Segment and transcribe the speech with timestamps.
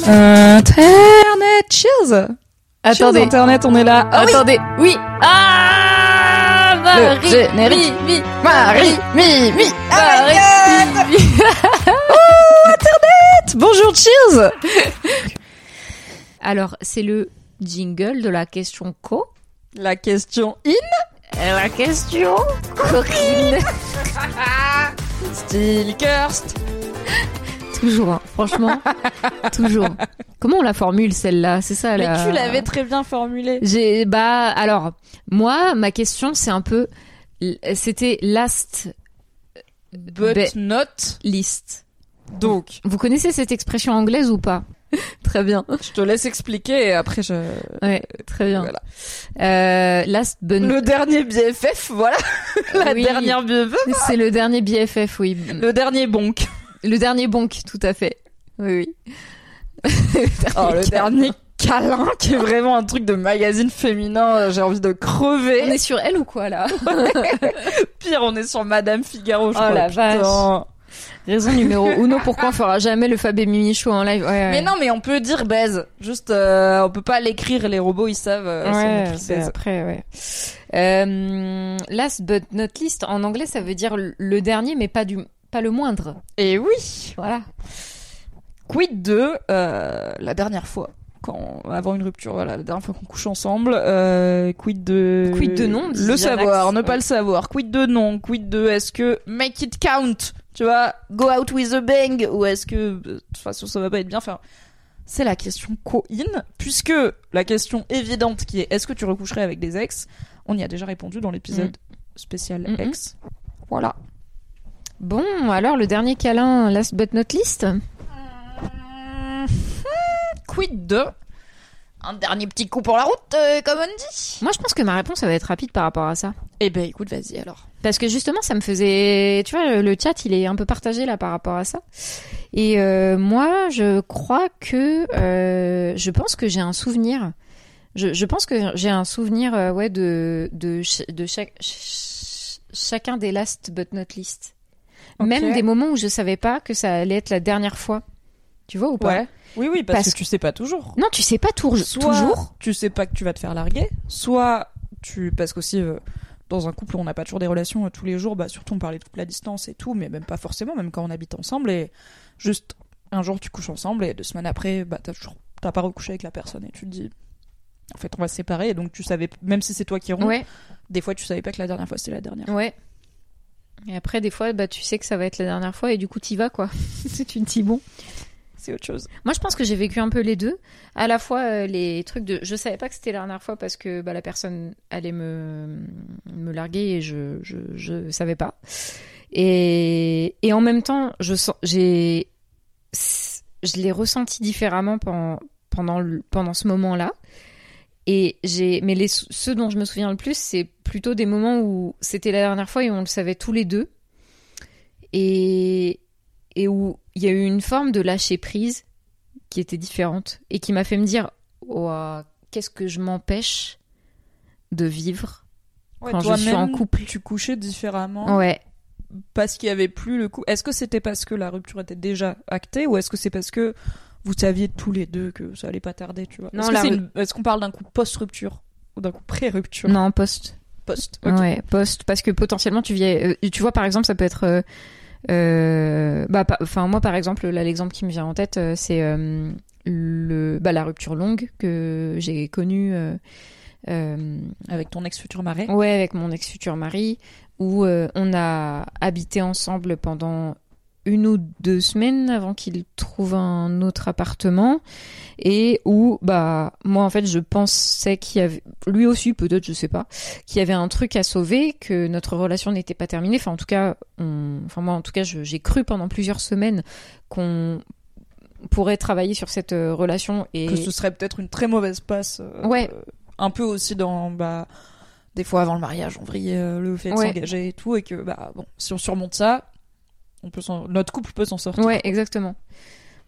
[0.00, 2.12] Internet, cheers
[2.82, 3.20] Attendez.
[3.20, 4.08] Cheers, Internet, on est là.
[4.10, 4.96] Ah oui, Attendez, oui.
[5.20, 7.92] Ah Marie, générique.
[8.04, 10.38] mi, mi, Marie, mi, mi, Marie,
[11.08, 11.18] mi, mi.
[13.54, 14.50] Bonjour, cheers
[16.40, 17.28] Alors, c'est le
[17.60, 19.26] jingle de la question co.
[19.76, 20.72] La question in
[21.36, 22.34] La question
[22.76, 23.58] coquine.
[25.32, 26.56] Stillcurst.
[27.82, 28.20] Toujours, hein.
[28.32, 28.80] franchement,
[29.52, 29.88] toujours.
[30.38, 31.60] Comment on la formule celle-là?
[31.60, 32.24] C'est ça Mais la...
[32.24, 33.58] tu l'avais très bien formulé.
[33.62, 34.92] J'ai bah alors
[35.30, 36.86] moi ma question c'est un peu
[37.74, 38.88] c'était last
[39.92, 41.18] But Be- not.
[41.24, 41.84] list.
[42.40, 44.62] Donc, Vous connaissez cette expression anglaise ou pas?
[45.24, 45.64] Très bien.
[45.82, 47.34] je te laisse expliquer et après je...
[47.82, 48.60] Ouais, très bien.
[48.62, 48.80] Voilà.
[49.40, 52.16] Euh, last but Le dernier BFF, voilà.
[52.74, 53.02] La Oui.
[53.02, 53.74] dernière BFF.
[54.06, 55.36] c'est le dernier BFF, oui.
[55.60, 56.46] Le dernier bonk.
[56.84, 58.18] Le dernier bonk, tout à fait.
[58.58, 58.94] Oui, oui.
[60.56, 64.36] Oh, le dernier câlin qui est vraiment un truc de magazine féminin.
[64.36, 65.62] euh, J'ai envie de crever.
[65.64, 66.66] On est sur elle ou quoi là
[67.98, 69.70] Pire, on est sur Madame Figaro, je Oh crois.
[69.74, 70.18] la putain.
[70.18, 70.64] vache.
[71.26, 74.22] Raison numéro uno, pourquoi on fera jamais le Fab et Mimi show en live?
[74.22, 74.50] Ouais, ouais.
[74.50, 75.86] Mais non, mais on peut dire baise.
[76.00, 77.68] Juste, euh, on peut pas l'écrire.
[77.68, 78.46] Les robots, ils savent.
[78.46, 80.04] euh, Ouais, c'est après, ouais.
[80.74, 85.18] Euh, last but not least, en anglais, ça veut dire le dernier, mais pas du,
[85.52, 86.20] pas le moindre.
[86.36, 87.14] Et oui.
[87.16, 87.42] Voilà.
[88.68, 93.06] Quid de euh, la dernière fois quand avant une rupture, voilà, la dernière fois qu'on
[93.06, 97.70] couche ensemble, euh, quid de Quid de non, le savoir, ne pas le savoir, quid
[97.70, 101.80] de non, quid de est-ce que make it count, tu vois, go out with a
[101.80, 104.40] bang ou est-ce que euh, de toute façon ça va pas être bien, enfin
[105.06, 106.92] c'est la question co-in puisque
[107.32, 110.08] la question évidente qui est est-ce que tu recoucherais avec des ex,
[110.46, 111.76] on y a déjà répondu dans l'épisode
[112.16, 112.80] spécial Mhm.
[112.80, 113.16] ex.
[113.70, 113.94] Voilà.
[115.02, 117.66] Bon, alors le dernier câlin, last but not least.
[120.46, 121.04] Quid de
[122.04, 124.38] un dernier petit coup pour la route, euh, comme on dit?
[124.42, 126.34] Moi, je pense que ma réponse, va être rapide par rapport à ça.
[126.58, 127.68] Eh ben écoute, vas-y alors.
[127.82, 131.06] Parce que justement, ça me faisait, tu vois, le chat, il est un peu partagé
[131.06, 131.80] là par rapport à ça.
[132.52, 137.32] Et euh, moi, je crois que, euh, je pense que j'ai un souvenir.
[137.94, 140.82] Je, je pense que j'ai un souvenir, euh, ouais, de de
[141.12, 144.54] de chaque ch- chacun des last but not least.
[145.26, 148.02] Même des moments où je savais pas que ça allait être la dernière fois.
[148.66, 149.28] Tu vois ou pas Ouais.
[149.56, 150.94] Oui, oui, parce, Parce que tu sais pas toujours.
[150.96, 152.54] Non, tu sais pas tour- Soit toujours.
[152.58, 154.68] tu sais pas que tu vas te faire larguer, soit
[155.02, 155.98] tu parce qu'aussi euh,
[156.48, 158.72] dans un couple on n'a pas toujours des relations euh, tous les jours, bah surtout
[158.74, 161.10] on parlait de couple à distance et tout, mais même pas forcément, même quand on
[161.10, 161.90] habite ensemble et
[162.38, 162.76] juste
[163.10, 166.12] un jour tu couches ensemble et deux semaines après bah t'as toujours t'as pas recouché
[166.12, 167.10] avec la personne et tu te dis
[167.94, 170.12] en fait on va se séparer et donc tu savais même si c'est toi qui
[170.14, 170.46] romps, Ouais,
[170.88, 172.48] des fois tu savais pas que la dernière fois c'était la dernière.
[172.48, 172.72] ouais.
[173.88, 175.98] Et après, des fois, bah, tu sais que ça va être la dernière fois et
[175.98, 176.70] du coup, t'y vas, quoi.
[177.06, 177.80] C'est une bon.
[178.56, 179.08] C'est autre chose.
[179.24, 180.56] Moi, je pense que j'ai vécu un peu les deux.
[180.94, 182.38] À la fois, euh, les trucs de.
[182.42, 185.80] Je savais pas que c'était la dernière fois parce que bah, la personne allait me,
[186.32, 188.54] me larguer et je, je, je savais pas.
[189.32, 192.28] Et, et en même temps, je sens, j'ai,
[192.92, 195.40] je l'ai ressenti différemment pendant,
[195.70, 196.00] pendant,
[196.30, 197.12] pendant ce moment-là.
[198.06, 201.60] Et j'ai, mais les, ceux dont je me souviens le plus, c'est plutôt des moments
[201.60, 203.90] où c'était la dernière fois et on le savait tous les deux.
[205.12, 206.00] Et,
[206.56, 208.84] et où il y a eu une forme de lâcher prise
[209.50, 211.30] qui était différente et qui m'a fait me dire
[211.60, 213.78] Ouah, qu'est-ce que je m'empêche
[214.72, 215.44] de vivre
[216.00, 217.04] quand je suis en couple.
[217.04, 218.36] tu couchais différemment.
[218.36, 218.60] Ouais.
[219.34, 220.42] parce qu'il y avait plus le coup.
[220.46, 223.50] Est-ce que c'était parce que la rupture était déjà actée ou est-ce que c'est parce
[223.50, 223.74] que
[224.24, 227.42] vous saviez tous les deux que ça allait pas tarder, tu vois Est-ce une- qu'on
[227.42, 228.62] parle d'un coup post-rupture
[228.96, 229.88] ou d'un coup pré-rupture?
[229.88, 230.58] Non, poste.
[230.86, 231.18] Post.
[231.24, 231.38] ok.
[231.38, 232.04] Ouais, poste.
[232.04, 233.14] Parce que potentiellement, tu viens.
[233.16, 234.44] euh, tu vois, par exemple, ça peut être.
[234.44, 234.62] euh,
[235.30, 239.52] euh, bah, enfin, moi, par exemple, là, l'exemple qui me vient en tête, c'est euh,
[239.84, 242.94] le, bah, la rupture longue que j'ai connue.
[242.94, 243.14] euh,
[243.88, 244.38] euh,
[244.68, 245.66] Avec ton ex-futur mari?
[245.68, 247.18] Ouais, avec mon ex-futur mari,
[247.58, 250.56] où euh, on a habité ensemble pendant
[251.04, 254.80] une ou deux semaines avant qu'il trouve un autre appartement
[255.38, 259.72] et où bah moi en fait je pensais qu'il y avait lui aussi peut-être je
[259.72, 260.06] sais pas
[260.46, 263.56] qu'il y avait un truc à sauver que notre relation n'était pas terminée enfin en
[263.56, 264.60] tout cas on...
[264.66, 266.84] enfin moi en tout cas j'ai cru pendant plusieurs semaines
[267.28, 267.80] qu'on
[268.70, 272.40] pourrait travailler sur cette euh, relation et Que ce serait peut-être une très mauvaise passe.
[272.40, 272.88] euh, Ouais.
[273.38, 274.68] un peu aussi dans bah
[275.34, 277.28] des fois avant le mariage, on vrille euh, le fait de Ouais.
[277.28, 279.64] s'engager et tout, et que bah bon, si on surmonte ça,
[280.42, 281.84] on peut notre couple peut s'en sortir.
[281.84, 282.54] ouais exactement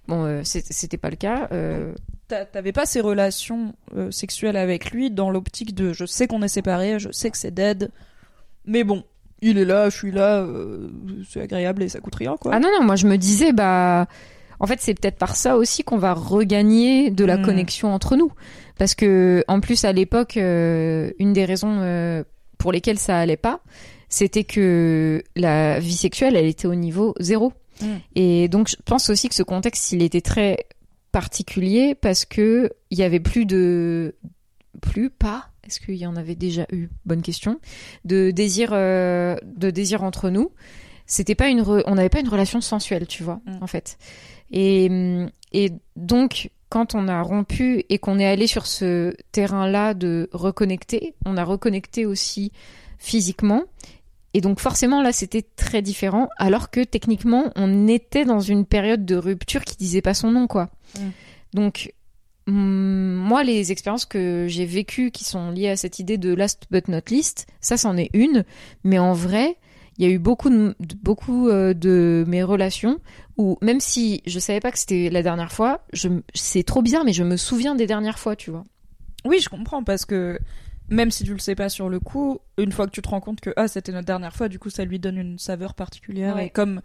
[0.09, 1.93] bon euh, c'était pas le cas euh,
[2.29, 6.43] T'a- T'avais pas ces relations euh, sexuelles avec lui dans l'optique de je sais qu'on
[6.43, 7.91] est séparés, je sais que c'est dead,
[8.67, 9.05] mais bon,
[9.43, 10.47] il est là, je suis là,
[11.29, 12.53] c'est agréable et ça coûte rien quoi.
[12.55, 14.07] Ah non, non, moi je me disais, bah,
[14.59, 17.43] en fait, c'est peut-être par ça aussi qu'on va regagner de la Hmm.
[17.45, 18.33] connexion entre nous.
[18.79, 22.25] Parce que, en plus, à l'époque, une des raisons
[22.57, 23.61] pour lesquelles ça allait pas,
[24.15, 27.53] c'était que la vie sexuelle, elle était au niveau zéro.
[27.81, 27.97] Hmm.
[28.15, 30.67] Et donc, je pense aussi que ce contexte, il était très
[31.13, 34.15] particulier parce que il y avait plus de,
[34.81, 35.49] plus pas.
[35.67, 36.89] Est-ce qu'il y en avait déjà eu?
[37.07, 37.59] Bonne question.
[38.05, 40.51] De désir, euh, de désir entre nous
[41.07, 43.59] c'était pas une re- on n'avait pas une relation sensuelle tu vois Mm.
[43.61, 43.99] en fait
[44.51, 49.69] et hum, et donc quand on a rompu et qu'on est allé sur ce terrain
[49.69, 52.53] là de reconnecter on a reconnecté aussi
[52.99, 53.65] physiquement
[54.35, 59.05] et donc forcément là c'était très différent alors que techniquement on était dans une période
[59.05, 61.09] de rupture qui disait pas son nom quoi Mm.
[61.55, 61.93] donc
[62.47, 66.67] hum, moi les expériences que j'ai vécues qui sont liées à cette idée de last
[66.71, 68.45] but not least ça c'en est une
[68.85, 69.57] mais en vrai
[69.99, 73.01] il y a eu beaucoup de, beaucoup euh, de mes relations
[73.37, 77.05] où même si je savais pas que c'était la dernière fois, je c'est trop bizarre
[77.05, 78.65] mais je me souviens des dernières fois, tu vois.
[79.25, 80.39] Oui, je comprends parce que
[80.91, 83.21] même si tu le sais pas sur le coup, une fois que tu te rends
[83.21, 86.37] compte que ah c'était notre dernière fois, du coup ça lui donne une saveur particulière
[86.37, 86.47] Ouais.
[86.47, 86.81] et comme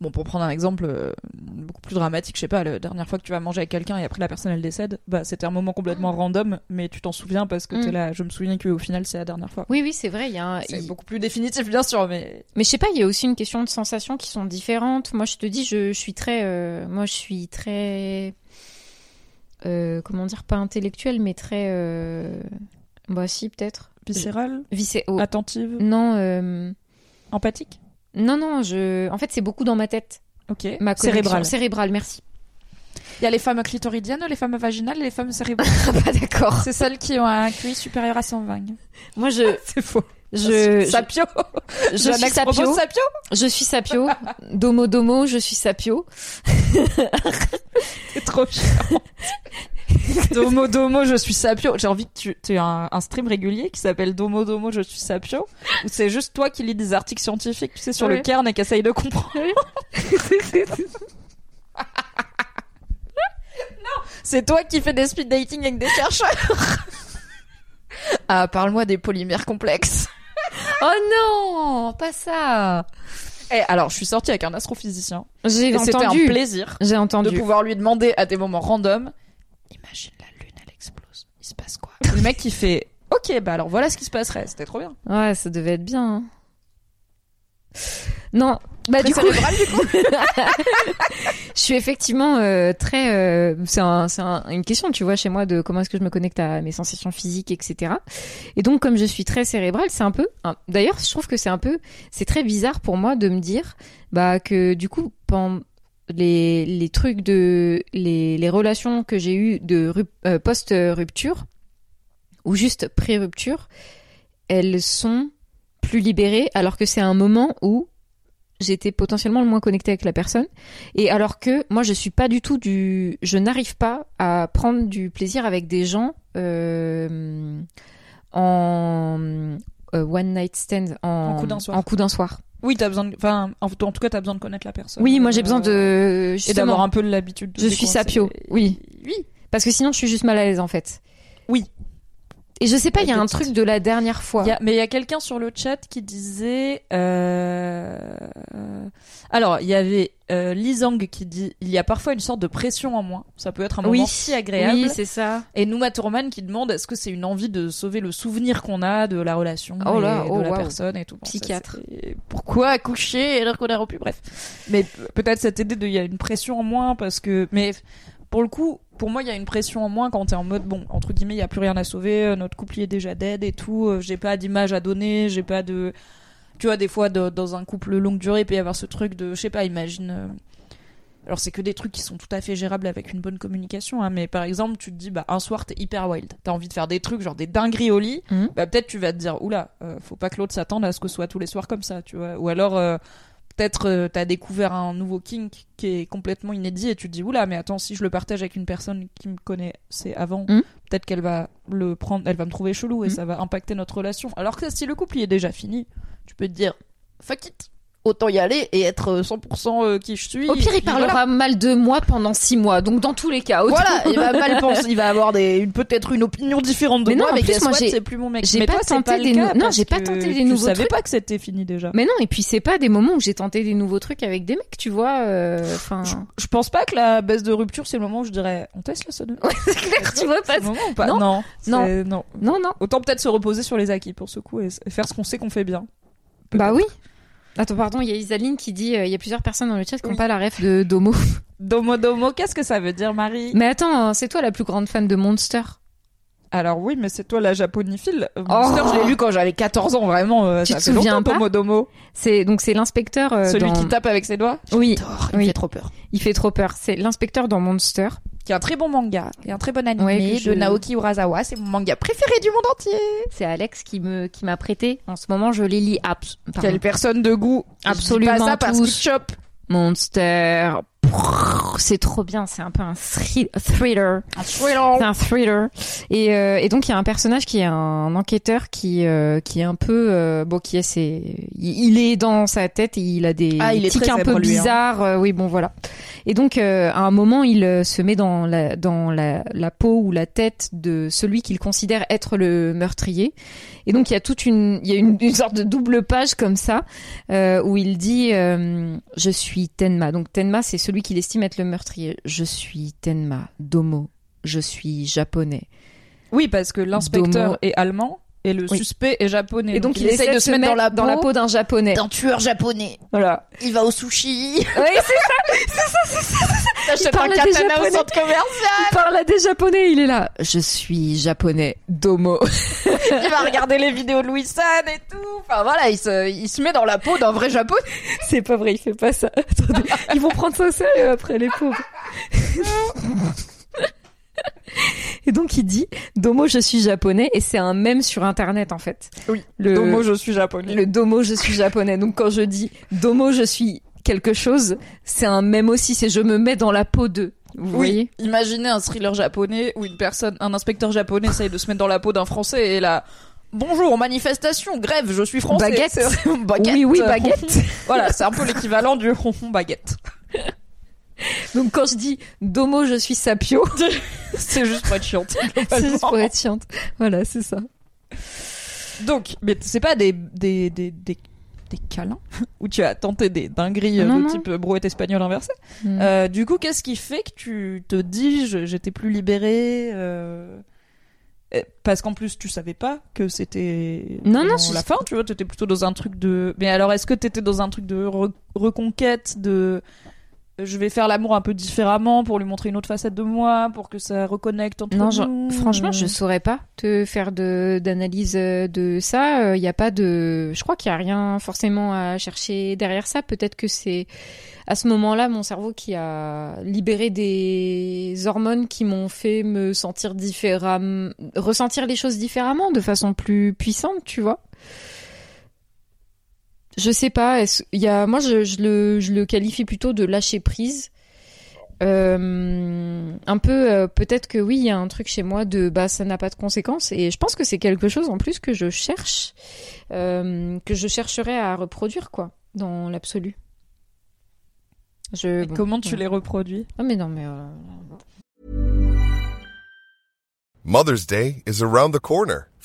[0.00, 3.18] bon pour prendre un exemple euh, beaucoup plus dramatique, je sais pas, la dernière fois
[3.18, 5.50] que tu vas manger avec quelqu'un et après la personne elle décède, bah c'était un
[5.50, 7.92] moment complètement random, mais tu t'en souviens parce que t'es Mm.
[7.92, 8.12] là.
[8.12, 9.64] Je me souviens qu'au final c'est la dernière fois.
[9.70, 12.08] Oui oui, c'est vrai, il y a un- C'est il- beaucoup plus définitif bien sûr,
[12.08, 14.44] mais mais je sais pas, il y a aussi une question de sensations qui sont
[14.44, 15.14] différentes.
[15.14, 18.34] Moi je te dis je, je suis très euh, moi je suis très
[19.64, 22.42] euh, comment dire pas intellectuelle mais très euh...
[23.08, 26.72] bah si peut-être viscérale, Vicé- oh, attentive, non euh,
[27.32, 27.80] empathique.
[28.14, 30.20] non non, je en fait c'est beaucoup dans ma tête.
[30.48, 30.66] Ok.
[30.80, 31.44] Ma cérébrale.
[31.44, 32.22] cérébrale, merci.
[33.20, 35.66] Il y a les femmes clitoridiennes, les femmes vaginales, et les femmes cérébrales.
[36.06, 36.60] Ah d'accord.
[36.62, 38.60] c'est celles qui ont un QI supérieur à 120.
[39.16, 40.04] Moi je C'est faux.
[40.32, 41.24] je je, Sapio.
[41.92, 42.74] je suis sapio.
[42.74, 43.02] Sapio.
[43.32, 44.08] Je suis sapio.
[44.52, 46.04] Domo domo, je suis sapio.
[48.14, 49.00] C'est trop chiant.
[50.32, 51.76] Domo Domo, je suis Sapio.
[51.78, 54.80] J'ai envie que tu, tu aies un, un stream régulier qui s'appelle Domo Domo, je
[54.80, 55.46] suis Sapio,
[55.84, 58.52] où c'est juste toi qui lis des articles scientifiques, tu sais, sur le cairn et
[58.52, 59.32] qui essaye de comprendre.
[63.82, 66.28] non, c'est toi qui fais des speed dating avec des chercheurs.
[68.28, 70.08] ah, parle-moi des polymères complexes.
[70.82, 72.86] Oh non, pas ça.
[73.52, 75.24] Eh, alors, je suis sortie avec un astrophysicien.
[75.44, 76.26] J'ai Et c'était un entendu.
[76.26, 77.38] plaisir J'ai de entendu.
[77.38, 79.12] pouvoir lui demander à des moments random
[79.70, 81.26] Imagine la lune, elle explose.
[81.40, 84.10] Il se passe quoi Le mec qui fait Ok, bah alors voilà ce qui se
[84.10, 84.46] passerait.
[84.46, 84.94] C'était trop bien.
[85.08, 86.16] Ouais, ça devait être bien.
[86.16, 86.22] hein.
[88.32, 88.58] Non,
[88.88, 89.82] bah Très du coup, cérébral, du coup.
[91.54, 93.14] je suis effectivement euh, très.
[93.14, 95.98] euh, c'est un, c'est un- une question, tu vois, chez moi, de comment est-ce que
[95.98, 97.94] je me connecte à mes sensations physiques, etc.
[98.56, 100.26] Et donc, comme je suis très cérébrale, c'est un peu.
[100.44, 101.78] un- D'ailleurs, je trouve que c'est un peu.
[102.10, 103.76] C'est très bizarre pour moi de me dire,
[104.12, 105.60] bah que du coup, pendant
[106.08, 109.92] les, les trucs de les, les relations que j'ai eues de
[110.26, 111.46] euh, post rupture
[112.44, 113.68] ou juste pré rupture,
[114.48, 115.30] elles sont
[115.80, 117.88] plus libérées, alors que c'est un moment où
[118.60, 120.46] j'étais potentiellement le moins connectée avec la personne.
[120.94, 123.18] Et alors que moi, je suis pas du tout du.
[123.22, 127.60] Je n'arrive pas à prendre du plaisir avec des gens euh,
[128.32, 129.56] en
[129.92, 131.76] one night stand, en, En coup d'un soir.
[131.76, 132.40] En coup d'un soir.
[132.62, 133.14] Oui, t'as besoin de.
[133.16, 135.02] Enfin, en, en tout cas, t'as besoin de connaître la personne.
[135.02, 136.50] Oui, moi j'ai besoin Euh, de.
[136.50, 138.78] Et d'avoir un peu l'habitude de Je suis sapio, oui.
[139.04, 139.14] Oui.
[139.50, 141.00] Parce que sinon, je suis juste mal à l'aise en fait.
[142.60, 144.44] Et je sais pas, il y a un truc de la dernière fois.
[144.46, 146.84] Y a- mais il y a quelqu'un sur le chat qui disait.
[146.92, 147.98] Euh...
[149.30, 152.46] Alors, il y avait euh, Lizang qui dit il y a parfois une sorte de
[152.46, 153.24] pression en moins.
[153.36, 154.04] Ça peut être un moment Oui.
[154.06, 154.74] si agréable.
[154.74, 155.42] Oui, c'est ça.
[155.54, 158.82] Et Nouma Tourman qui demande est-ce que c'est une envie de sauver le souvenir qu'on
[158.82, 160.56] a de la relation Oh et là, de oh, la waouh.
[160.58, 161.16] personne et tout.
[161.16, 161.78] Bon, ça, Psychiatre.
[162.28, 164.20] Pourquoi accoucher alors qu'on a rompu Bref.
[164.70, 167.48] Mais pe- peut-être cette idée de il y a une pression en moins parce que
[167.52, 167.72] mais
[168.30, 170.44] pour le coup, pour moi, il y a une pression en moins quand t'es en
[170.44, 172.86] mode bon, entre guillemets, il y a plus rien à sauver, euh, notre couple est
[172.86, 175.92] déjà dead et tout, euh, j'ai pas d'image à donner, j'ai pas de
[176.58, 178.86] tu vois, des fois, de- dans un couple longue durée, il peut y avoir ce
[178.86, 180.10] truc de, je sais pas, imagine.
[180.10, 180.28] euh,
[181.26, 184.00] Alors, c'est que des trucs qui sont tout à fait gérables avec une bonne communication,
[184.02, 186.32] hein, mais par exemple, tu te dis, bah, un soir, t'es hyper wild.
[186.44, 188.22] T'as envie de faire des trucs, genre des dingueries au lit.
[188.30, 188.50] Mhm.
[188.54, 191.00] Bah, peut-être tu vas te dire, oula, euh, faut pas que l'autre s'attende à ce
[191.00, 192.38] que ce soit tous les soirs comme ça, tu vois.
[192.38, 192.96] Ou alors, euh,
[193.56, 197.22] peut-être euh, t'as découvert un nouveau kink qui est complètement inédit et tu te dis,
[197.22, 200.44] oula, mais attends, si je le partage avec une personne qui me connaît, c'est avant,
[200.48, 200.62] Mhm.
[200.90, 203.14] peut-être qu'elle va le prendre, elle va me trouver chelou et Mhm.
[203.14, 204.30] ça va impacter notre relation.
[204.36, 205.86] Alors que si le couple il est déjà fini,
[206.26, 206.74] tu peux te dire,
[207.20, 207.70] fuck it,
[208.06, 210.48] autant y aller et être euh, 100% euh, qui je suis.
[210.48, 211.26] Au pire, il parlera voilà.
[211.26, 212.80] mal de moi pendant six mois.
[212.80, 215.66] Donc, dans tous les cas, autant- Voilà, il va mal penser, il va avoir des,
[215.66, 218.16] peut-être une opinion différente de Mais moi, non, en mais plus, guess moi, c'est plus
[218.16, 218.44] mon mec.
[218.46, 220.88] j'ai pas tenté des non, j'ai pas tenté des tu nouveaux savais trucs.
[220.90, 221.90] pas que c'était fini déjà.
[221.94, 224.44] Mais non, et puis c'est pas des moments où j'ai tenté des nouveaux trucs avec
[224.44, 225.20] des mecs, tu vois.
[225.20, 228.30] euh, Je, je pense pas que la baisse de rupture, c'est le moment où je
[228.30, 229.38] dirais, on teste la sodomie.
[229.64, 230.54] c'est clair, tu vois pas.
[230.54, 231.06] C'est le moment ou pas?
[231.06, 231.18] Non.
[231.18, 231.86] non, Non.
[232.04, 232.24] non.
[232.40, 232.70] Non, non.
[232.80, 235.38] Autant peut-être se reposer sur les acquis pour ce coup et faire ce qu'on sait
[235.38, 235.86] qu'on fait bien.
[236.54, 236.82] Bah oui.
[237.58, 239.76] Attends, pardon, il y a Isaline qui dit, euh, il y a plusieurs personnes dans
[239.76, 240.16] le chat qui n'ont Oui.
[240.16, 241.14] pas la ref de Domo.
[241.58, 243.52] Domo domo, qu'est-ce que ça veut dire, Marie?
[243.54, 245.62] Mais attends, c'est toi la plus grande fan de Monster.
[246.52, 248.28] Alors oui, mais c'est toi la japoniphile.
[248.38, 248.88] Euh, Monster, Oh.
[248.94, 250.46] je l'ai lu quand j'avais 14 ans, vraiment.
[250.46, 251.88] euh, Tu ça te fait souviens longtemps, pas Domo domo.
[252.14, 253.72] C'est donc c'est l'inspecteur euh, Celui dans...
[253.72, 254.58] qui tape avec ses doigts?
[254.72, 254.96] Oui,
[255.32, 255.46] il oui.
[255.46, 255.90] fait trop peur.
[256.12, 256.74] il fait trop peur.
[256.78, 258.08] C'est l'inspecteur dans Monster.
[258.46, 261.42] Qui est un très bon manga et un très bon animé Ouais, de Naoki Urasawa.
[261.42, 262.92] C'est mon manga préféré du monde entier.
[263.32, 265.00] C'est Alex qui me qui m'a prêté.
[265.08, 265.98] En ce moment, je les lis.
[266.04, 266.38] Abs-.
[266.60, 267.64] Quelle personne de goût.
[267.84, 269.08] Absolument Je dis pas ça tous.
[269.68, 270.74] Monster.
[271.78, 272.46] C'est trop bien.
[272.46, 274.22] C'est un peu un thrill- thriller.
[274.36, 274.96] Un thriller.
[274.98, 275.68] C'est un thriller.
[276.10, 279.40] Et, euh, et donc il y a un personnage qui est un enquêteur qui euh,
[279.40, 283.02] qui est un peu euh, bon qui est ses il est dans sa tête et
[283.02, 284.40] il a des Ah, il est tics un peu hein.
[284.40, 285.18] bizarres.
[285.20, 285.72] oui bon voilà.
[286.24, 290.12] Et donc à un moment il se met dans la dans la, la peau ou
[290.12, 293.34] la tête de celui qu'il considère être le meurtrier.
[293.88, 296.02] Et donc il y a toute une il y a une, une sorte de double
[296.02, 296.84] page comme ça
[297.30, 300.10] où il dit je suis Tenma.
[300.12, 302.16] Donc Tenma c'est celui qu'il estime être le meurtrier.
[302.24, 304.10] Je suis Tenma Domo.
[304.44, 305.62] Je suis japonais.
[306.32, 307.58] Oui, parce que l'inspecteur Domo.
[307.62, 308.78] est allemand et le Oui.
[308.78, 309.76] suspect est japonais.
[309.76, 311.94] Et donc, il, essaye de se mettre dans la, peau d'un japonais.
[311.94, 312.98] d'un tueur japonais.
[313.12, 313.48] Voilà.
[313.62, 314.58] Il va au sushi.
[314.58, 315.14] Oui, c'est
[316.86, 317.90] Il achète parle un à des katana au Japonais.
[317.90, 318.44] centre commercial.
[318.90, 320.30] il parle à des japonais, il est là.
[320.40, 322.38] Je suis japonais, Domo.
[323.24, 325.18] Il va regarder les vidéos de Louis San et tout.
[325.40, 327.80] Enfin voilà, il se, il se met dans la peau d'un vrai japonais.
[328.28, 329.30] c'est pas vrai, il fait pas ça.
[329.36, 331.80] Attendez, ils vont prendre ça au sérieux après, les pauvres.
[335.26, 338.78] Et donc il dit Domo je suis japonais et c'est un mème sur internet en
[338.78, 339.10] fait.
[339.28, 339.42] Oui.
[339.58, 340.74] Le Domo, je suis japonais.
[340.74, 341.98] le Domo je suis japonais.
[341.98, 346.20] Donc quand je dis Domo je suis quelque chose, c'est un mème aussi, c'est je
[346.20, 347.32] me mets dans la peau de.
[347.58, 348.10] Vous voyez?
[348.18, 351.78] Oui, imaginez un thriller japonais où une personne, un inspecteur japonais essaye de se mettre
[351.78, 353.04] dans la peau d'un français et là,
[353.52, 355.70] bonjour, manifestation, grève, je suis français.
[355.70, 355.98] Baguette.
[356.46, 356.74] Baguette.
[356.74, 357.58] Oui oui baguette.
[357.86, 359.96] voilà, c'est un peu l'équivalent du ronron baguette.
[361.54, 363.64] Donc quand je dis Domo je suis sapio,
[364.36, 365.36] C'est juste pour être chiante.
[365.68, 366.62] c'est juste pour être chiante.
[366.98, 367.58] Voilà, c'est ça.
[369.00, 371.18] Donc, mais c'est pas des, des, des, des,
[371.70, 372.18] des câlins
[372.60, 374.28] où tu as tenté des dingueries euh, Non, de non.
[374.28, 375.52] type brouette espagnole inversée.
[375.84, 375.98] Mm.
[376.00, 380.58] Euh, du coup, qu'est-ce qui fait que tu te dis j'étais plus libérée euh,
[381.82, 385.44] Parce qu'en plus, tu savais pas que c'était Non, non, la fin, tu vois, t'étais
[385.44, 386.54] plutôt dans un truc de.
[386.58, 389.82] Mais alors, est-ce que t'étais dans un truc de re- reconquête, de
[390.58, 393.70] je vais faire l'amour un peu différemment pour lui montrer une autre facette de moi,
[393.74, 397.80] pour que ça reconnecte entre Non, nous franchement, euh, je saurais pas te faire de
[397.82, 399.56] d'analyse euh, de ça.
[399.56, 403.06] Il y a pas de, je crois qu'il y a rien forcément à chercher derrière
[403.06, 403.22] ça.
[403.22, 404.06] Peut-être que c'est
[404.66, 410.14] à ce moment-là mon cerveau qui a libéré des hormones qui m'ont fait me sentir
[410.14, 414.40] différemment, ressentir les choses différemment, de façon plus puissante, tu vois.
[416.76, 417.44] Je sais pas.
[417.72, 420.90] Il y a, moi, je, je le, je le qualifie plutôt de lâcher prise.
[421.82, 425.68] Euh, un peu, euh, peut-être que oui, il y a un truc chez moi de
[425.68, 428.38] bah ça n'a pas de conséquences et je pense que c'est quelque chose en plus
[428.38, 429.34] que je cherche,
[429.92, 433.36] euh, que je chercherais à reproduire quoi, dans l'absolu.
[435.12, 435.42] Je.
[435.42, 435.98] Et bon, comment tu ouais.
[435.98, 436.66] les reproduis?
[436.78, 437.26] Ah mais non mais.
[437.26, 437.44] euh,
[440.64, 442.48] Mother's Day is around the corner.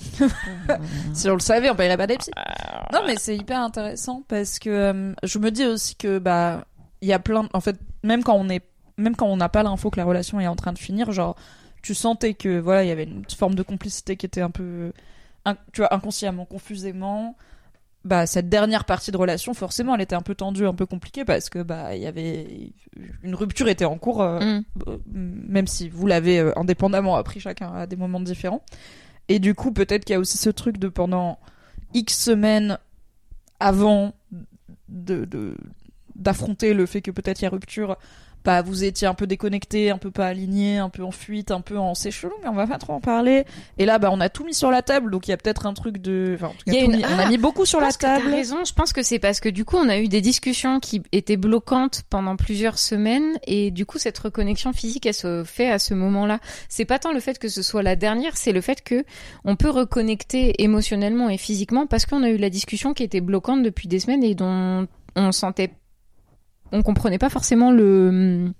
[1.14, 2.30] si on le savait, on paierait pas des psys.
[2.92, 6.64] Non, mais c'est hyper intéressant parce que euh, je me dis aussi que bah
[7.02, 8.62] il y a plein, en fait, même quand on est,
[8.98, 11.36] même quand on n'a pas l'info que la relation est en train de finir, genre
[11.82, 14.92] tu sentais que voilà, il y avait une forme de complicité qui était un peu,
[15.46, 17.36] in- tu vois, inconsciemment, confusément.
[18.02, 21.26] Bah cette dernière partie de relation, forcément, elle était un peu tendue, un peu compliquée
[21.26, 22.72] parce que bah il y avait
[23.22, 24.22] une rupture était en cours.
[24.22, 24.64] euh, Mm.
[24.88, 28.62] euh, même si vous l'avez euh, indépendamment appris chacun à des moments différents.
[29.30, 31.38] Et du coup, peut-être qu'il y a aussi ce truc de pendant
[31.94, 32.78] X semaines
[33.60, 34.12] avant
[36.16, 37.96] d'affronter le fait que peut-être il y a rupture,
[38.44, 41.60] bah vous étiez un peu déconnecté, un peu pas aligné, un peu en fuite, un
[41.60, 43.44] peu en c'est chelou, mais on va pas trop en parler.
[43.78, 45.66] Et là, bah on a tout mis sur la table, donc il y a peut-être
[45.66, 47.24] un truc de, enfin, en tout cas, Il y a tout une- mis- on a
[47.24, 48.30] Ah, mis beaucoup sur la que t'as table.
[48.30, 48.64] raison.
[48.64, 51.36] Je pense que c'est parce que du coup, on a eu des discussions qui étaient
[51.36, 55.94] bloquantes pendant plusieurs semaines et du coup, cette reconnexion physique, elle se fait à ce
[55.94, 56.38] moment-là.
[56.68, 59.04] C'est pas tant le fait que ce soit la dernière, c'est le fait que
[59.44, 63.62] on peut reconnecter émotionnellement et physiquement parce qu'on a eu la discussion qui était bloquante
[63.62, 65.70] depuis des semaines et dont on sentait,
[66.72, 68.50] on comprenait pas forcément le.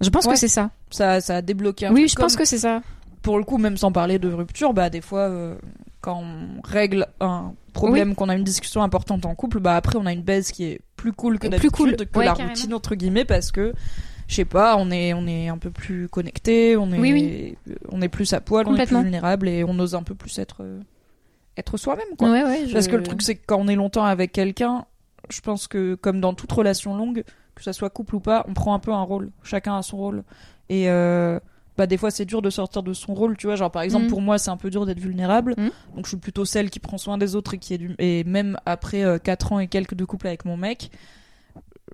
[0.00, 0.32] Je pense Ouais.
[0.32, 0.70] que c'est ça.
[0.90, 2.82] Ça, ça a débloqué un Oui, je pense que c'est ça.
[3.22, 5.54] pour le coup, même sans parler de rupture, bah des fois, euh,
[6.00, 10.06] quand on règle un problème, qu'on a une discussion importante en couple, bah après on
[10.06, 11.96] a une baisse qui est plus cool que d'habitude, cool.
[11.96, 12.48] que Ouais, la carrément.
[12.48, 13.72] routine entre guillemets, parce que
[14.26, 17.74] je sais pas, on est on est un peu plus connecté, on est Oui, oui.
[17.90, 20.36] on est plus à poil, on est plus vulnérable et on ose un peu plus
[20.40, 20.80] être euh,
[21.56, 22.28] être soi-même quoi.
[22.30, 22.64] Ouais, ouais.
[22.66, 24.84] je- Parce que le truc c'est que quand on est longtemps avec quelqu'un,
[25.30, 27.22] je pense que comme dans toute relation longue,
[27.54, 29.30] que ça soit couple ou pas, on prend un peu un rôle.
[29.42, 30.24] Chacun a son rôle.
[30.68, 31.38] Et euh,
[31.76, 33.56] bah des fois c'est dur de sortir de son rôle, tu vois.
[33.56, 34.10] Genre par exemple Mm.
[34.10, 35.54] pour moi c'est un peu dur d'être vulnérable.
[35.56, 35.70] Mm.
[35.96, 37.94] Donc je suis plutôt celle qui prend soin des autres et qui est du...
[37.98, 40.90] et même après 4 ans et quelques de couple avec mon mec,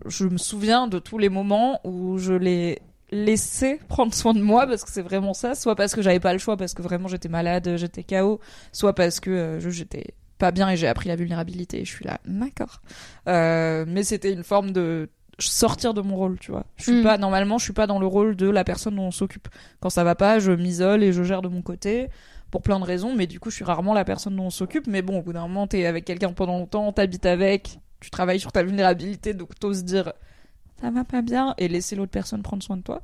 [0.07, 4.67] je me souviens de tous les moments où je l'ai laissé prendre soin de moi
[4.67, 7.09] parce que c'est vraiment ça, soit parce que j'avais pas le choix parce que vraiment
[7.09, 8.41] j'étais malade, j'étais KO,
[8.73, 12.05] soit parce que euh, j'étais pas bien et j'ai appris la vulnérabilité et je suis
[12.05, 12.81] là, d'accord.
[13.29, 15.09] Euh, mais c'était une forme de
[15.47, 16.65] sortir de mon rôle, tu vois.
[16.77, 17.03] Je suis Mm.
[17.03, 19.49] pas normalement, je suis pas dans le rôle de la personne dont on s'occupe.
[19.81, 22.09] Quand ça va pas, je m'isole et je gère de mon côté
[22.51, 24.87] pour plein de raisons, mais du coup, je suis rarement la personne dont on s'occupe.
[24.87, 28.41] Mais bon, au bout d'un moment, t'es avec quelqu'un pendant longtemps, t'habites avec, tu travailles
[28.41, 30.13] sur ta vulnérabilité, donc t'oses dire
[30.81, 33.03] ça va pas bien et laisser l'autre personne prendre soin de toi.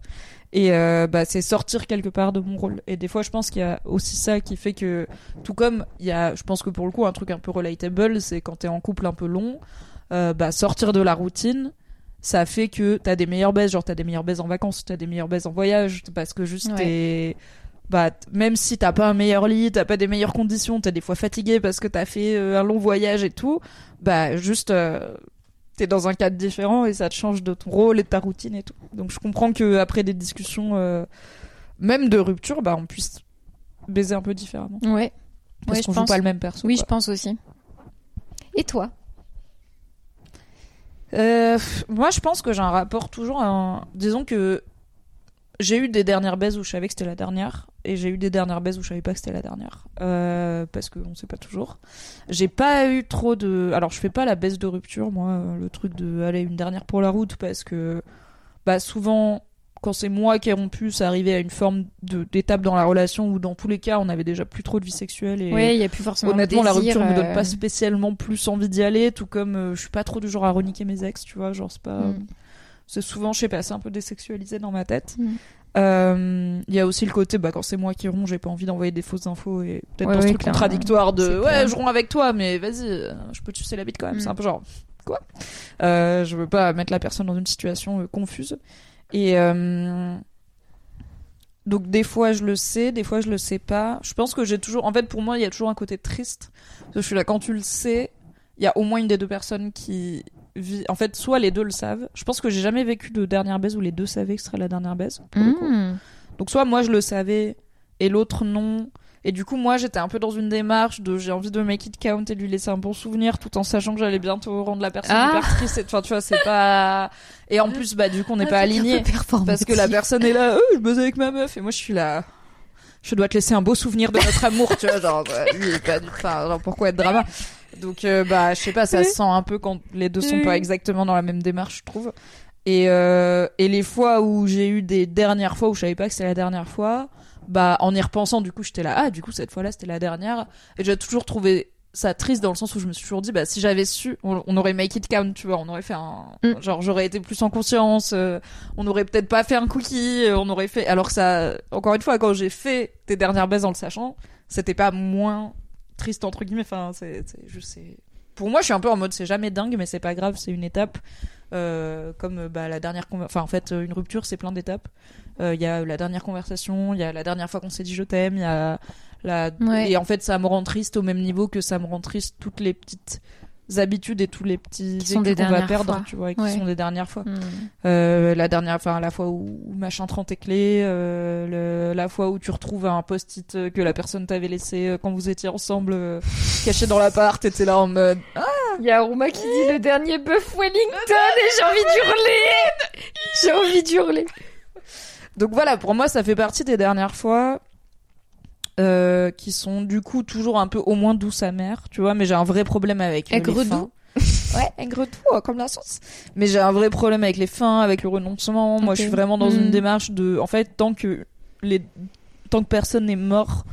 [0.53, 2.81] Et euh, bah, c'est sortir quelque part de mon rôle.
[2.87, 5.09] Et des fois, je pense qu'il y a aussi ça qui fait que,
[5.43, 7.51] tout comme il y a, je pense que pour le coup, un truc un peu
[7.51, 9.59] relatable, c'est quand t'es en couple un peu long,
[10.13, 11.73] euh, bah, sortir de la routine,
[12.25, 14.97] ça fait que t'as des meilleures baisses, genre t'as des meilleures baisses en vacances, t'as
[14.97, 16.77] des meilleures baisses en voyage, parce que juste Ouais.
[16.77, 17.37] t'es,
[17.91, 21.03] bah, même si t'as pas un meilleur lit, t'as pas des meilleures conditions, t'es des
[21.03, 23.61] fois fatigué parce que t'as fait euh, un long voyage et tout,
[24.01, 25.15] bah, juste, euh,
[25.77, 28.21] t'es dans un cadre différent et ça te change de ton rôle et de ta
[28.21, 28.73] routine et tout.
[28.95, 31.05] Donc je comprends que après des discussions, euh,
[31.79, 33.19] même de rupture, bah, on puisse
[33.87, 34.79] baiser un peu différemment.
[34.83, 35.13] Ouais.
[35.67, 36.09] Parce Ouais, qu'on joue pense.
[36.09, 36.67] pas le même perso.
[36.67, 36.83] Oui, quoi.
[36.85, 37.37] je pense aussi.
[38.57, 38.91] Et toi?
[41.15, 43.85] Euh, moi, je pense que j'ai un rapport toujours à un...
[43.95, 44.63] Disons que
[45.61, 48.19] j'ai eu des dernières baises où je savais que c'était la dernière, et j'ai eu
[48.19, 49.87] des dernières baises où je savais pas que c'était la dernière.
[50.01, 51.79] Euh, parce qu'on sait pas toujours.
[52.29, 53.71] J'ai pas eu trop de...
[53.75, 56.85] Alors, je fais pas la baisse de rupture, moi, le truc de aller une dernière
[56.85, 58.03] pour la route, parce que
[58.67, 59.45] bah, souvent,
[59.85, 63.29] quand c'est moi qui ai rompu, ça arrivait à une forme d'étape dans la relation
[63.29, 65.43] où, dans tous les cas, on avait déjà plus trop de vie sexuelle.
[65.43, 65.53] Et...
[65.53, 66.33] Oui, il y a plus forcément.
[66.33, 69.57] de Honnêtement, la rupture me donne euh, pas spécialement plus envie d'y aller, tout comme
[69.57, 71.83] euh, je suis pas trop du genre à reniquer mes ex, tu vois, genre c'est
[71.83, 71.99] pas.
[71.99, 72.27] Mm.
[72.87, 75.17] C'est souvent, je sais pas, c'est un peu désexualisé dans ma tête.
[75.19, 75.35] Mm.
[75.77, 78.49] Euh, Il y a aussi le côté, bah, quand c'est moi qui romps, j'ai pas
[78.49, 81.43] envie d'envoyer des fausses infos et peut-être Ouais, dans ce ouais, truc contradictoire de ouais,
[81.45, 81.69] clair.
[81.69, 84.17] je romps avec toi, mais vas-y, euh, je peux te sucer la bite quand même.
[84.17, 84.21] Mm.
[84.21, 84.63] C'est un peu genre
[85.05, 85.21] quoi?
[85.83, 88.57] Euh, Je veux pas mettre la personne dans une situation euh, confuse.
[89.15, 90.17] Et euh,
[91.67, 94.01] donc des fois je le sais, des fois je le sais pas.
[94.03, 95.97] Je pense que j'ai toujours, en fait pour moi il y a toujours un côté
[95.97, 96.51] triste.
[96.81, 98.11] Parce que je suis là quand tu le sais,
[98.59, 100.25] il y a au moins une des deux personnes qui
[100.57, 100.85] vit.
[100.89, 102.09] En fait soit les deux le savent.
[102.13, 104.49] Je pense que j'ai jamais vécu de dernière baise où les deux savaient que ce
[104.49, 105.23] serait la dernière baise.
[105.31, 105.69] pour le coup.
[105.69, 105.99] Mm.
[106.39, 107.57] Donc soit moi je le savais
[108.01, 108.91] et l'autre non.
[109.27, 111.87] Et du coup moi j'étais un peu dans une démarche de j'ai envie de make
[111.87, 114.63] it count et de lui laisser un bon souvenir tout en sachant que j'allais bientôt
[114.65, 115.29] rendre la personne Ah.
[115.39, 115.79] hyper triste.
[115.79, 117.11] et- Enfin tu vois c'est pas.
[117.49, 119.03] Et en plus bah du coup on n'est Ah, pas aligné
[119.47, 120.57] parce que la personne est là.
[120.59, 122.25] Oh, je bosse avec ma meuf et moi je suis là.
[123.03, 125.69] Je dois te laisser un beau souvenir de notre amour, tu vois, genre, bah, lui,
[125.69, 127.23] il est pas du- enfin, genre, pourquoi être drama?
[127.83, 130.41] Donc, euh, bah, je sais pas, ça se sent un peu quand les deux sont
[130.41, 132.15] pas exactement dans la même démarche, je trouve.
[132.65, 136.07] Et, euh, et les fois où j'ai eu des dernières fois où je savais pas
[136.09, 137.09] que c'était la dernière fois,
[137.49, 139.99] bah, en y repensant, du coup, j'étais là, ah, du coup, cette fois-là, c'était la
[139.99, 140.47] dernière.
[140.79, 143.31] Et j'ai toujours trouvé ça triste dans le sens où je me suis toujours dit,
[143.31, 145.95] bah, si j'avais su, on, on aurait make it count, tu vois, on aurait fait
[145.95, 146.61] un, Mm.
[146.61, 148.41] genre, j'aurais été plus en conscience, euh,
[148.77, 151.95] on aurait peut-être pas fait un cookie, euh, on aurait fait, alors que ça, encore
[151.95, 154.17] une fois, quand j'ai fait tes dernières baises en le sachant,
[154.49, 155.53] c'était pas moins
[155.97, 156.63] triste entre guillemets.
[156.63, 157.97] Enfin, c'est c'est juste c'est.
[158.35, 160.35] Pour moi, je suis un peu en mode c'est jamais dingue, mais c'est pas grave,
[160.37, 160.99] c'est une étape.
[161.53, 164.89] Euh, comme bah, la dernière, enfin en fait, une rupture, c'est plein d'étapes.
[165.41, 167.83] Euh, Il y a la dernière conversation, il y a la dernière fois qu'on s'est
[167.83, 168.79] dit je t'aime, il y a
[169.25, 169.91] la Ouais.
[169.91, 172.37] et en fait ça me rend triste au même niveau que ça me rend triste
[172.41, 173.21] toutes les petites
[173.79, 176.03] habitudes et tous les petits Qui sont des qu'on va perdre, fois.
[176.07, 176.53] tu vois, et qui Ouais.
[176.53, 177.23] sont des dernières fois.
[177.23, 177.35] Hmm.
[177.87, 182.09] Euh, la dernière, enfin la fois où, où machin prend tes clés, euh, le- la
[182.11, 185.95] fois où tu retrouves un post-it que la personne t'avait laissé quand vous étiez ensemble,
[185.95, 186.21] euh,
[186.67, 188.19] caché dans l'appart, et t'es là en mode.
[188.81, 192.43] Il y a Aruma qui dit le dernier bœuf Wellington et j'ai envie d'hurler.
[193.43, 194.27] J'ai envie d'hurler.
[195.37, 197.61] Donc voilà, pour moi, ça fait partie des dernières fois
[198.81, 202.15] euh, qui sont du coup toujours un peu au moins douce amère, tu vois.
[202.15, 203.91] Mais j'ai un vrai problème avec euh, les fins.
[204.55, 205.99] Ouais, aigre doux, euh, comme la sauce.
[206.37, 208.81] Mais j'ai un vrai problème avec les fins, avec le renoncement.
[208.81, 211.27] Moi, je suis vraiment dans une démarche de, en fait, tant que
[211.63, 211.83] les,
[212.51, 213.65] tant que personne n'est mort,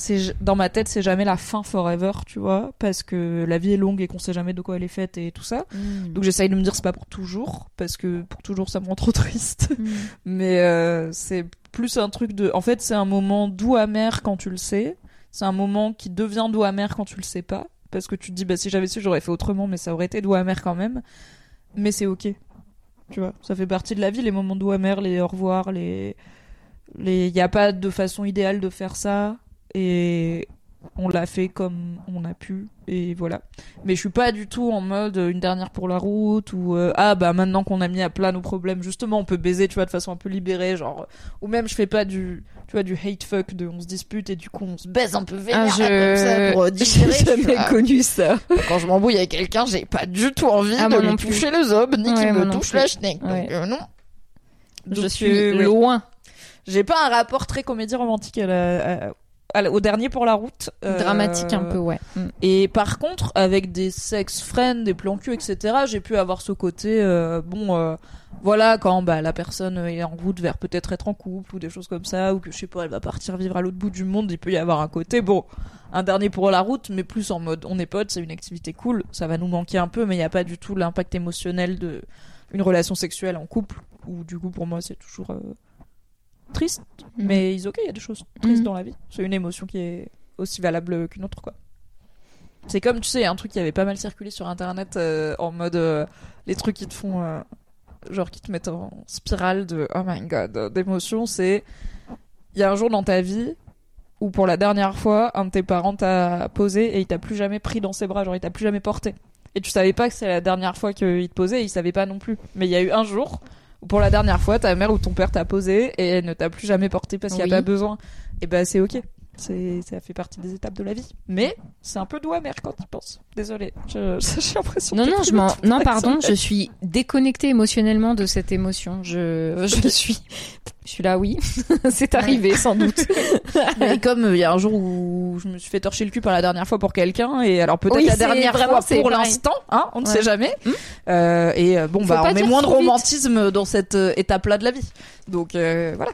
[0.00, 3.72] c'est dans ma tête, c'est jamais la fin forever, tu vois, parce que la vie
[3.72, 5.66] est longue et qu'on sait jamais de quoi elle est faite et tout ça.
[6.08, 8.86] Donc j'essaye de me dire c'est pas pour toujours, parce que pour toujours ça me
[8.86, 9.74] rend trop triste.
[9.78, 9.86] Hmm.
[10.24, 12.50] Mais euh, c'est plus un truc de.
[12.54, 14.96] En fait, c'est un moment doux amer quand tu le sais.
[15.30, 17.66] C'est un moment qui devient doux amer quand tu le sais pas.
[17.90, 20.06] Parce que tu te dis, bah, si j'avais su, j'aurais fait autrement, mais ça aurait
[20.06, 21.02] été doux amer quand même.
[21.76, 22.28] Mais c'est ok.
[23.10, 25.72] Tu vois, ça fait partie de la vie, les moments doux amers, les au revoir,
[25.72, 26.16] les.
[26.96, 27.28] les...
[27.28, 29.36] Y a pas de façon idéale de faire ça.
[29.74, 30.48] Et
[30.96, 32.66] on l'a fait comme on a pu.
[32.88, 33.42] Et voilà.
[33.84, 36.74] Mais je suis pas du tout en mode euh, une dernière pour la route ou
[36.74, 39.68] euh, ah bah maintenant qu'on a mis à plat nos problèmes justement on peut baiser
[39.68, 41.06] tu vois de façon un peu libérée genre
[41.42, 44.30] ou même je fais pas du tu vois du hate fuck de on se dispute
[44.30, 47.12] et du coup on se baise un peu vénère Ah, là, comme ça pour digérer
[47.12, 47.64] J'ai jamais vois.
[47.64, 48.36] connu ça.
[48.68, 51.72] quand je m'embrouille avec quelqu'un j'ai pas du tout envie Ah, de lui toucher les
[51.72, 53.78] obes ni Ouais, qu'il me touche la schneck donc euh, non
[54.90, 56.02] Je suis euh, loin.
[56.66, 59.12] j'ai pas un rapport très comédie romantique à la- à- à la-
[59.70, 61.98] au dernier pour la route Euh, Dramatique un peu, ouais.
[62.16, 62.28] Hmm.
[62.42, 66.52] Et par contre, avec des sex friends, des plans cul, etc., j'ai pu avoir ce
[66.52, 67.96] côté, euh, bon, euh,
[68.42, 71.70] voilà, quand bah, la personne est en route vers peut-être être en couple ou des
[71.70, 73.90] choses comme ça, ou que je sais pas, elle va partir vivre à l'autre bout
[73.90, 75.44] du monde, il peut y avoir un côté, bon,
[75.92, 78.72] un dernier pour la route, mais plus en mode, on est potes, c'est une activité
[78.72, 81.14] cool, ça va nous manquer un peu, mais il n'y a pas du tout l'impact
[81.14, 82.02] émotionnel de
[82.52, 85.40] une relation sexuelle en couple, ou du coup pour moi c'est toujours euh,
[86.52, 86.82] triste,
[87.18, 87.26] Mhm.
[87.26, 88.64] mais ils ok, il y a des choses tristes Mhm.
[88.64, 90.08] dans la vie, c'est une émotion qui est
[90.38, 91.54] aussi valable qu'une autre quoi.
[92.66, 95.50] C'est comme, tu sais, un truc qui avait pas mal circulé sur internet euh, en
[95.50, 96.04] mode euh,
[96.46, 97.40] les trucs qui te font euh,
[98.10, 101.64] genre qui te mettent en spirale de oh my god d'émotion, c'est
[102.54, 103.54] il y a un jour dans ta vie
[104.20, 107.34] où pour la dernière fois un de tes parents t'a posé et il t'a plus
[107.36, 109.14] jamais pris dans ses bras, genre il t'a plus jamais porté.
[109.54, 111.90] Et tu savais pas que c'est la dernière fois qu'il te posait, et il savait
[111.92, 112.38] pas non plus.
[112.54, 113.40] Mais il y a eu un jour
[113.88, 116.50] pour la dernière fois ta mère ou ton père t'a posé et elle ne t'a
[116.50, 117.52] plus jamais porté parce qu'il y Oui.
[117.52, 117.98] a pas besoin.
[118.42, 119.00] Et ben c'est ok.
[119.40, 121.08] Ça fait partie des étapes de la vie.
[121.28, 123.20] Mais c'est un peu doux amer quand tu penses.
[123.36, 123.72] Désolée.
[123.88, 124.00] J'ai
[124.54, 129.02] l'impression Non, non, je m'en, non, pardon, je suis déconnectée émotionnellement de cette émotion.
[129.02, 130.18] Je, je suis,
[130.84, 131.38] je suis là, oui.
[131.90, 133.06] C'est arrivé, sans doute.
[133.78, 136.10] Mais comme euh, il y a un jour où je me suis fait torcher le
[136.10, 139.10] cul par la dernière fois pour quelqu'un, et alors peut-être Oui, la dernière fois pour
[139.10, 140.12] l'instant, hein, on ne Ouais.
[140.12, 140.54] sait jamais.
[140.66, 140.70] Hmm.
[141.08, 142.76] Euh, et euh, bon, Faut bah, on met moins de vite.
[142.76, 144.86] romantisme dans cette étape-là de la vie.
[145.28, 146.12] Donc euh, voilà.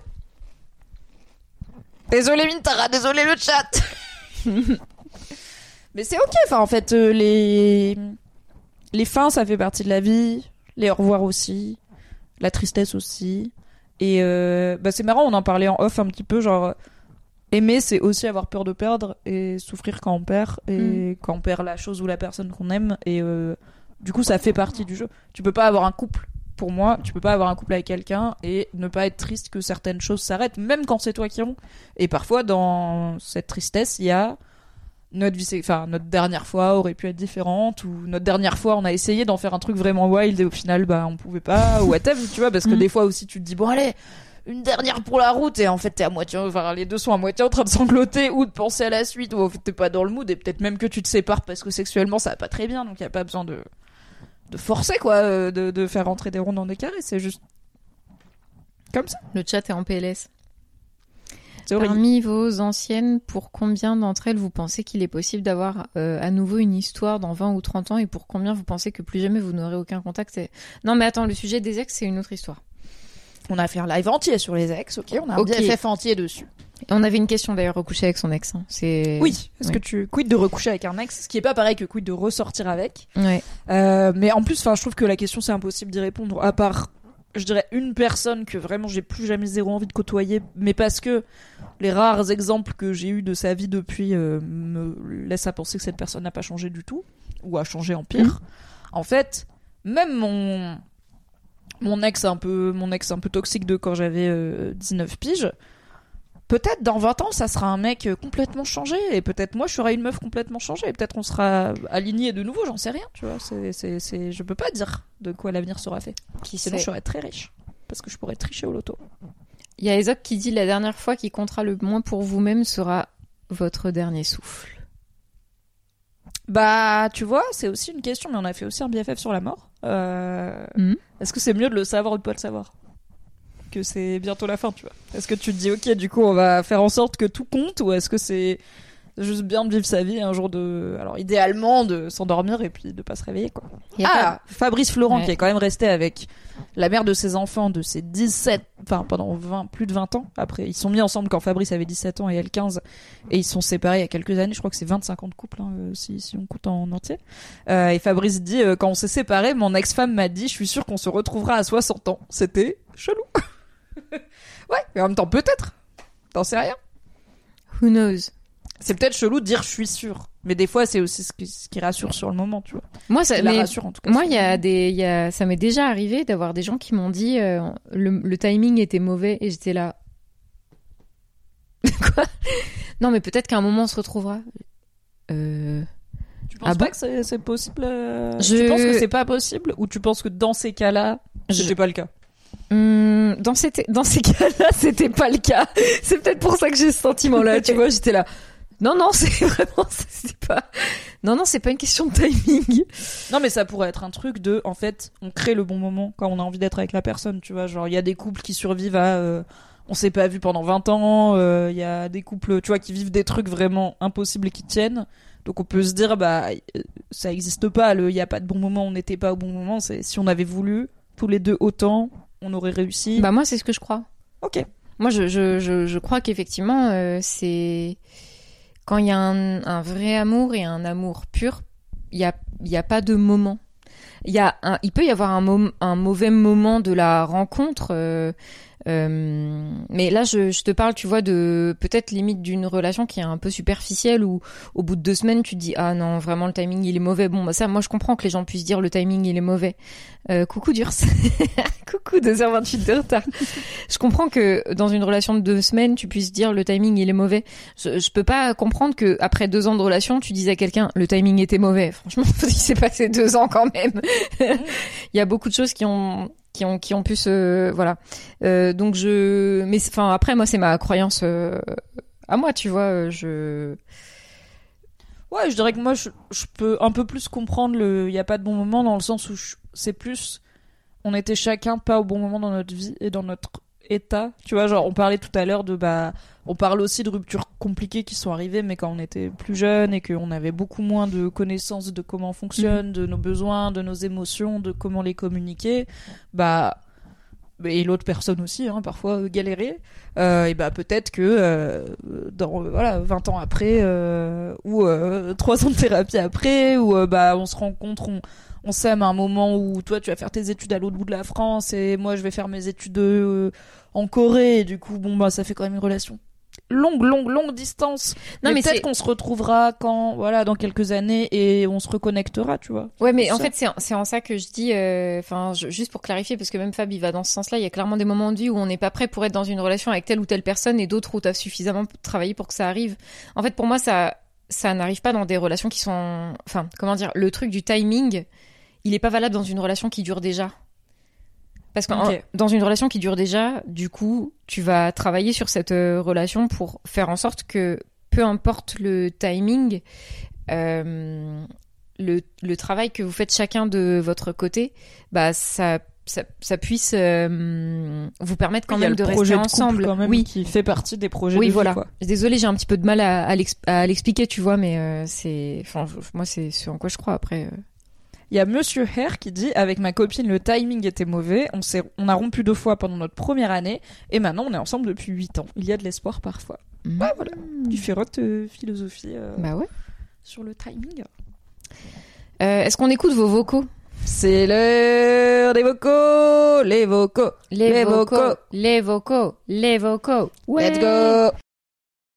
[2.11, 3.71] Désolé Mintara, désolé le chat.
[5.95, 6.35] Mais c'est ok.
[6.47, 7.99] Enfin, en fait, euh, les
[8.93, 10.49] les fins, ça fait partie de la vie.
[10.77, 11.79] Les au revoir aussi,
[12.41, 13.53] la tristesse aussi.
[13.99, 16.75] Et euh, bah, c'est marrant, on en parlait en off un petit peu, genre
[17.53, 21.41] aimer, c'est aussi avoir peur de perdre et souffrir quand on perd et quand on
[21.41, 22.97] perd la chose ou la personne qu'on aime.
[23.07, 23.55] Et euh,
[24.01, 25.09] du coup, ça fait partie du jeu.
[25.33, 26.29] Tu peux pas avoir un couple.
[26.57, 29.51] Pour moi, tu peux pas avoir un couple avec quelqu'un et ne pas être triste
[29.51, 31.57] que certaines choses s'arrêtent, même quand c'est toi qui romps.
[31.99, 34.37] Et parfois, dans cette tristesse, il y a
[35.13, 38.85] notre vie, enfin notre dernière fois aurait pu être différente ou notre dernière fois, on
[38.85, 41.83] a essayé d'en faire un truc vraiment wild et au final, bah on pouvait pas
[41.83, 42.79] ou whatever, tu vois, parce que Mhm.
[42.79, 43.93] des fois aussi tu te dis bon allez,
[44.47, 47.13] une dernière pour la route et en fait t'es à moitié, enfin les deux sont
[47.13, 49.59] à moitié en train de sangloter ou de penser à la suite ou en fait
[49.63, 52.19] t'es pas dans le mood et peut-être même que tu te sépares parce que sexuellement
[52.19, 53.59] ça va pas très bien donc y a pas besoin de
[54.51, 57.41] de forcer quoi, euh, de, de faire rentrer des ronds dans des carrés, c'est juste
[58.93, 60.29] comme ça, Le chat est en PLS.
[61.67, 61.93] c'est horrible.
[61.93, 66.31] Parmi vos anciennes, pour combien d'entre elles vous pensez qu'il est possible d'avoir euh, à
[66.31, 69.21] nouveau une histoire dans 20 ou 30 ans et pour combien vous pensez que plus
[69.21, 70.41] jamais vous n'aurez aucun contact
[70.85, 72.63] Non mais attends, le sujet des ex c'est une autre histoire.
[73.51, 75.49] On a fait un live entier sur les ex, ok, on a un Ok.
[75.51, 76.47] BFF entier dessus.
[76.91, 78.55] On avait une question d'ailleurs recoucher avec son ex.
[78.55, 78.65] hein.
[78.69, 79.75] C'est Oui, est-ce Oui.
[79.75, 82.05] que tu quid de recoucher avec un ex, ce qui est pas pareil que quid
[82.05, 83.09] de ressortir avec.
[83.17, 83.43] Ouais.
[83.71, 86.43] Euh, mais en plus, enfin, je trouve que la question c'est impossible d'y répondre.
[86.43, 86.91] À part
[87.35, 91.01] je dirais une personne que vraiment j'ai plus jamais zéro envie de côtoyer, mais parce
[91.01, 91.23] que
[91.81, 95.77] les rares exemples que j'ai eu de sa vie depuis euh, me laissent à penser
[95.77, 97.05] que cette personne n'a pas changé du tout
[97.43, 98.41] ou a changé en pire.
[98.93, 99.47] En fait,
[99.85, 100.79] même mon
[101.81, 105.51] mon ex un peu mon ex un peu toxique de quand j'avais euh, 19 piges,
[106.49, 109.75] peut-être dans 20 ans ça sera un mec euh, complètement changé et peut-être moi je
[109.75, 113.07] serai une meuf complètement changée et peut-être on sera aligné de nouveau, j'en sais rien,
[113.15, 116.15] tu vois, c'est c'est c'est je peux pas dire de quoi l'avenir sera fait.
[116.43, 117.53] Qui Sinon je serais très riche
[117.89, 118.99] parce que je pourrais tricher au loto.
[119.79, 122.65] Il y a Aesop qui dit la dernière fois qui comptera le moins pour vous-même
[122.65, 123.09] sera
[123.51, 124.77] votre dernier souffle.
[126.49, 129.33] Bah, tu vois, c'est aussi une question, mais on a fait aussi un BFF sur
[129.33, 129.66] la mort.
[129.87, 130.97] Euh, Mhm.
[131.21, 132.73] Est-ce que c'est mieux de le savoir ou de pas le savoir
[133.71, 136.23] Que c'est bientôt la fin, tu vois Est-ce que tu te dis, ok, du coup,
[136.23, 138.59] on va faire en sorte que tout compte, ou est-ce que c'est
[139.19, 140.97] juste bien de vivre sa vie un jour de.
[141.01, 143.65] Alors, idéalement, de s'endormir et puis de pas se réveiller, quoi.
[144.05, 145.25] Ah, Fabrice Florent, Ouais.
[145.25, 146.29] qui est quand même resté avec
[146.75, 150.27] la mère de ses enfants de ses 17, enfin pendant 20, plus de 20 ans.
[150.37, 152.81] Après, ils sont mis ensemble quand Fabrice avait 17 ans et elle 15,
[153.31, 154.55] et ils sont séparés il y a quelques années.
[154.55, 156.91] Je crois que c'est 25 ans de couple, hein, euh, si, si on compte en
[156.93, 157.19] entier.
[157.69, 160.67] Euh, et Fabrice dit, euh, quand on s'est séparés, mon ex-femme m'a dit, je suis
[160.67, 162.21] sûr qu'on se retrouvera à 60 ans.
[162.31, 163.23] C'était chelou.
[164.13, 165.75] ouais, mais en même temps, peut-être.
[166.33, 166.75] T'en sais rien.
[167.83, 168.31] Who knows?
[168.81, 170.29] C'est peut-être chelou de dire je suis sûr.
[170.45, 172.83] Mais des fois, c'est aussi ce qui, ce qui rassure sur le moment, tu vois.
[173.09, 174.11] Moi, ça, mais rassure en tout cas.
[174.11, 174.59] moi, il y a moment.
[174.59, 177.61] des, il y a, ça m'est déjà arrivé d'avoir des gens qui m'ont dit euh,
[177.93, 179.97] le, le timing était mauvais et j'étais là.
[182.15, 182.25] Quoi?
[183.01, 184.41] Non, mais peut-être qu'à un moment on se retrouvera.
[185.31, 185.83] Euh...
[186.49, 189.09] Tu penses Ah pas bon que c'est c'est possible euh, Je- Tu penses que c'est
[189.09, 192.07] pas possible ou tu penses que dans ces cas-là, Je- c'était pas le cas?
[192.71, 195.67] Hum, dans, cette, dans ces cas-là, c'était pas le cas.
[196.03, 197.61] C'est peut-être pour ça que j'ai ce sentiment-là.
[197.61, 198.25] tu vois, j'étais là.
[198.81, 200.65] Non, non, c'est vraiment, c'est pas.
[201.23, 202.85] Non, non, c'est pas une question de timing.
[203.33, 206.13] Non, mais ça pourrait être un truc de, en fait, on crée le bon moment
[206.17, 207.67] quand on a envie d'être avec la personne, tu vois.
[207.67, 209.43] Genre, il y a des couples qui survivent à, euh,
[209.89, 211.35] on s'est pas vu pendant 20 ans.
[211.37, 214.51] euh, Il y a des couples, tu vois, qui vivent des trucs vraiment impossibles et
[214.51, 215.07] qui tiennent.
[215.45, 217.95] Donc on peut se dire, bah, euh, ça existe pas.
[217.95, 219.81] Le, il y a pas de bon moment, on n'était pas au bon moment.
[219.81, 222.11] C'est si on avait voulu tous les deux autant,
[222.43, 223.21] on aurait réussi.
[223.21, 224.05] Bah, moi, c'est ce que je crois.
[224.43, 224.65] ok.
[224.99, 227.99] Moi, je, je, je, je crois qu'effectivement, euh, c'est
[228.87, 231.61] quand il y a un, vrai amour et un amour pur,
[232.13, 233.59] il y a, y a pas de moment.
[234.25, 234.41] Il y
[234.83, 238.33] il peut y avoir un, un mauvais moment de la rencontre, euh,
[238.87, 243.21] euh, mais là, je, je te parle, tu vois, de peut-être limite d'une relation qui
[243.21, 244.41] est un peu superficielle où
[244.75, 247.01] au bout de deux semaines, tu te dis ah non, vraiment le timing il est
[247.01, 247.29] mauvais.
[247.29, 249.41] Bon, bah ça, moi je comprends que les gens puissent dire le timing il est
[249.41, 249.77] mauvais.
[250.31, 250.91] Euh, coucou Durs,
[251.91, 253.23] coucou 2h28 de retard.
[253.89, 257.09] Je comprends que dans une relation de deux semaines, tu puisses dire le timing il
[257.09, 257.45] est mauvais.
[257.77, 260.91] Je, je peux pas comprendre que après deux ans de relation, tu dises à quelqu'un
[260.95, 261.91] le timing était mauvais.
[261.93, 264.01] Franchement, il s'est passé deux ans quand même.
[264.41, 267.97] il y a beaucoup de choses qui ont qui ont qui pu se voilà.
[268.43, 271.59] Euh, donc je mais enfin après moi c'est ma croyance euh,
[272.29, 272.81] à moi, tu vois.
[272.83, 273.77] euh, Je
[275.31, 276.09] Ouais, je dirais que moi, je,
[276.57, 278.09] peux un peu plus comprendre le.
[278.09, 279.35] Il n'y a pas de bon moment dans le sens où
[279.75, 280.41] c'est plus.
[281.05, 283.51] On était chacun pas au bon moment dans notre vie et dans notre
[283.91, 284.31] état.
[284.45, 285.77] Tu vois, genre, on parlait tout à l'heure de.
[285.77, 286.13] bah
[286.47, 289.93] On parle aussi de ruptures compliquées qui sont arrivées, mais quand on était plus jeune
[289.95, 293.83] et qu'on avait beaucoup moins de connaissances de comment on fonctionne, de nos besoins, de
[293.83, 295.87] nos émotions, de comment les communiquer,
[296.35, 296.79] bah.
[297.65, 299.79] Et l'autre personne aussi, hein, parfois euh, galérer.
[300.19, 301.87] Euh, et bah peut-être que euh,
[302.31, 303.83] dans euh, voilà 20 ans après
[304.65, 308.21] ou euh, 3 ans de thérapie après ou bah on se rencontre on
[308.67, 311.05] on s'aime à un moment où toi tu vas faire tes études à l'autre bout
[311.07, 313.51] de la France et moi je vais faire mes études euh,
[313.95, 316.19] en Corée et du coup bon bah ça fait quand même une relation
[316.71, 320.91] longue longue longue distance Non, mais, mais peut-être qu'on se retrouvera quand voilà dans quelques
[320.91, 323.45] années et on se reconnectera tu vois Ouais, mais en ça.
[323.45, 326.49] fait, c'est en- c'est en ça que je dis, euh, enfin, juste pour clarifier, parce
[326.51, 328.39] que même Fab, il va dans ce sens-là, il y a clairement des moments de
[328.39, 330.43] vie où on n'est pas prêt pour être dans une relation avec telle ou telle
[330.43, 332.97] personne et d'autres où tu as suffisamment travaillé pour que ça arrive.
[333.37, 334.17] En fait, pour moi, ça,
[334.49, 338.25] ça n'arrive pas dans des relations qui sont, enfin, comment dire, le truc du timing,
[338.87, 340.51] il est pas valable dans une relation qui dure déjà.
[341.75, 342.25] Parce que en- Ok.
[342.35, 346.49] dans une relation qui dure déjà, du coup, tu vas travailler sur cette euh, relation
[346.49, 347.79] pour faire en sorte que,
[348.11, 349.81] peu importe le timing,
[350.51, 351.45] euh,
[351.99, 354.73] le, le travail que vous faites chacun de votre côté,
[355.13, 359.85] bah ça, ça, ça puisse euh, vous permettre quand même de rester de ensemble.
[359.85, 361.75] quand même oui, qui fait partie des projets oui, de voilà.
[362.01, 365.05] Désolée, j'ai un petit peu de mal à, à l'ex- à l'expliquer, tu vois, mais
[365.07, 367.51] c'est, enfin, moi c'est ce en quoi je crois après.
[368.31, 371.63] Il y a Monsieur Hare qui dit avec ma copine le timing était mauvais, on
[371.63, 374.87] s'est on a rompu deux fois pendant notre première année et maintenant on est ensemble
[374.87, 375.47] depuis huit ans.
[375.55, 376.59] Il y a de l'espoir parfois.
[376.85, 377.31] Ouais, voilà.
[377.63, 379.69] Différentes euh, philosophies euh, Bah ouais.
[380.25, 381.05] sur le timing.
[382.43, 383.65] Euh, Est-ce qu'on écoute vos vocaux?
[384.05, 388.35] C'est l'heure des vocaux, les vocaux, Les, Les vocaux, vocaux.
[388.53, 390.31] les vocaux, les vocaux.
[390.49, 391.37] let's go